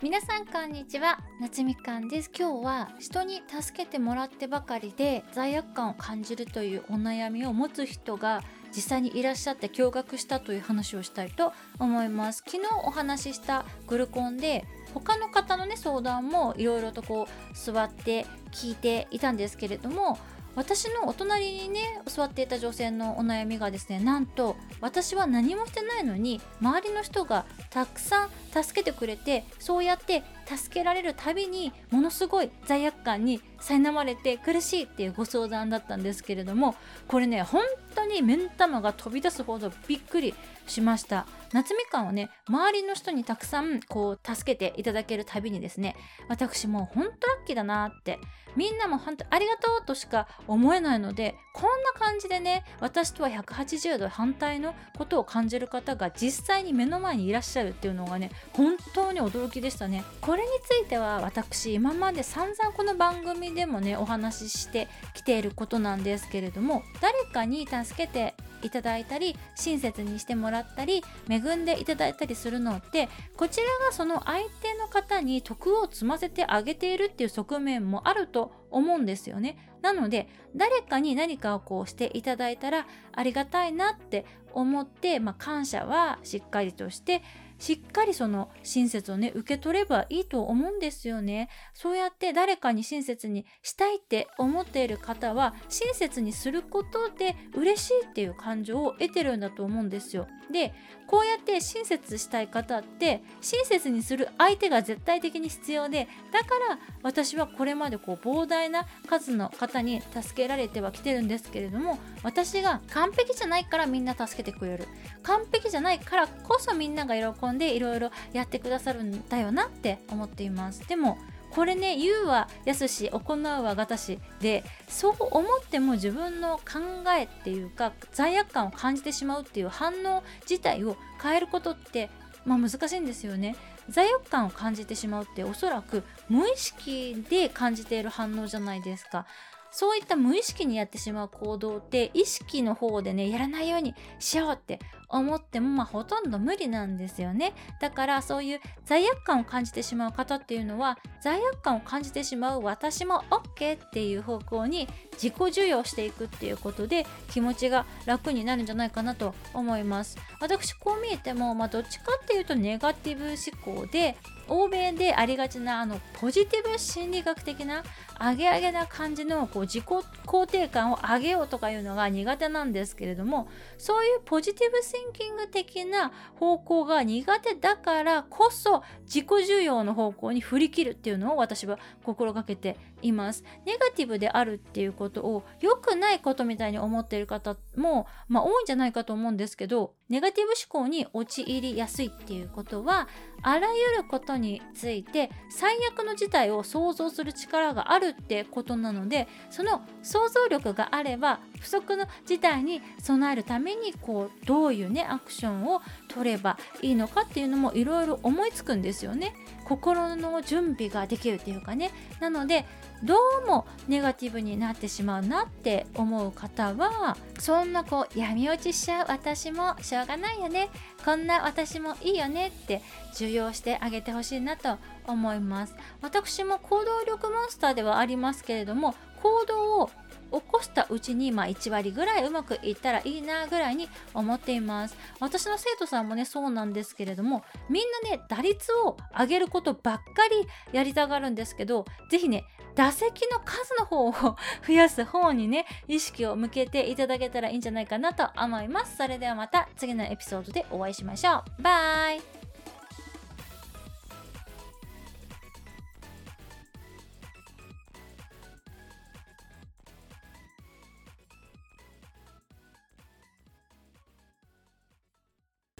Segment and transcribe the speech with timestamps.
[0.00, 1.18] 皆さんこんにちは。
[1.40, 2.30] 夏みかんです。
[2.32, 12.44] 今日は人に助けてもらってばかりで罪悪感を感じるというお悩みを持つ人が実際にいらっしゃって驚愕したという話をしたいと思います。
[12.46, 14.64] 昨日お話ししたグルコンで
[14.94, 20.16] 他の方のね相談もいろいろとこう座って聞いていたんですけれども
[20.58, 36.74] 私のお隣にね座っていた女性のお悩みがですねなんと私は何もしてないのに周りの人がたくさん助けてくれてそうやって助けられるたびにものすごい罪悪感に苛まれて苦しいっていうご相談だったんですけれども
[37.06, 37.62] これね本
[37.98, 40.34] 当に目ん玉が飛び出すほどびっくり
[40.66, 41.26] しました。
[41.52, 45.96] 夏みかんをね周りの人にたくさんこう助けていただけるたびにですね
[46.28, 48.18] 私もう本当ラッキーだなって
[48.56, 60.04] みんなも本当ありがとうとしか思えないのでこんな感じでね私とは180度反対のことを感じる方が実際に目の前にいらっしゃるっていうのがね本当に驚きでしたね。
[60.20, 79.56] これについては私今まで散々この番組でもねお話ししてきていることなんですけれども誰かに助けていただいたり親切にしてもらったり恵んでいただいたりするのってこちらがその相手の方に徳を積ませてあげているっていう側面もあると思うんですよね。
[79.80, 87.22] なので誰かに何かをこうしていただいたらありがたいなって思って、まあ、感謝はしっかりとして
[87.58, 91.48] しっかりその親切をね受け取ればいいと思うんですよね。
[91.74, 100.26] そうやって誰かに親切にしたいって思っている方は親切にすることで嬉しいっていう感情を得てるんだと思うんですよ。
[100.50, 100.72] で
[101.06, 114.86] こうやって親切したい方って親切にする相手が絶対的に必要でだから私はこれまでこう膨大な数の方に助けられてはきてるんですけれども私が完璧じゃないからみんな助けてくれる。
[115.22, 120.86] 完璧じゃないからこそみんなが喜んでいろいろやってくださるんだよなって思っています。
[120.86, 121.16] でも
[121.50, 132.10] これね言うはやすし行うはがたしでそう思っても自分の考えっていうか罪悪感を感じてしまうっていう反応自体を変えることって
[132.44, 133.56] まあ難しいんですよね。
[133.88, 139.26] 罪悪感を感じてしまうっておそらく無意識で感じている反応じゃないですか。
[139.70, 147.54] そういった無意識にやってしまう行動って意識の方でねやらないようにしようって思ってもまあほとんど無理なんですよね。
[147.80, 154.88] だからそういう罪悪感を感じてしまう方っていうのは罪悪感を感じてしまう私も OK っていう方向に
[155.20, 164.16] 自己授与していくっていうことで気持ちが楽になるんじゃないかなと思います私こう見えてもまあどっちかっていうとネガティブ思考で
[164.48, 167.84] 欧米でありがちなあのポジティブ心理学的な
[168.18, 183.44] アゲアゲな感じのこう自己肯定感を上げようとかいうのが苦手なんですけれどもそういうポジティブシンキング的な方向が苦手だからこそ自己需要の方向に振り切るっていうのを私は心がけています。
[183.64, 193.08] ネガティブであるっていうこことを良くないことみたいに思っている方も、まあ、多いんじゃないかと思うんですけどネガティブ思考に陥りやすいっていうことは
[193.42, 209.34] あらゆることについて最悪の事態を想像する力があるってことなのでその想像力があれば不測の事態に備えるためにこうどういうねアクションを取ればいいのかっていうのもいろいろ思いつくんですよね。
[209.68, 211.90] 心の準備ができるっていうかね
[212.20, 212.64] なので
[213.04, 220.68] どうもネガティブになってしまうなって思う方はそんなこう闇落ちしちゃう私もしょうがないよね。
[221.04, 222.82] こんな私もいいよねって
[223.14, 225.74] 受容してあげてほしいなと思います。
[226.02, 229.90] 私も行動力モンスターではありますけれども行動を
[230.32, 234.96] 起こしたうちに、まあ、1割ぐらいうまくいったらいいなぐらいに思っています。
[235.20, 242.44] 私の生徒さんもねそうなんですけれどもみんなね打率を上げることばっかりやりたがるんですけど是非ね
[242.74, 244.12] 打席の数の方を
[244.66, 248.96] 増やす方にね意識を向けていただけたらいいんじゃないかなと思います。
[248.96, 251.62] それではまた次のエピソードでお会いしましょう。
[251.62, 252.37] バイ。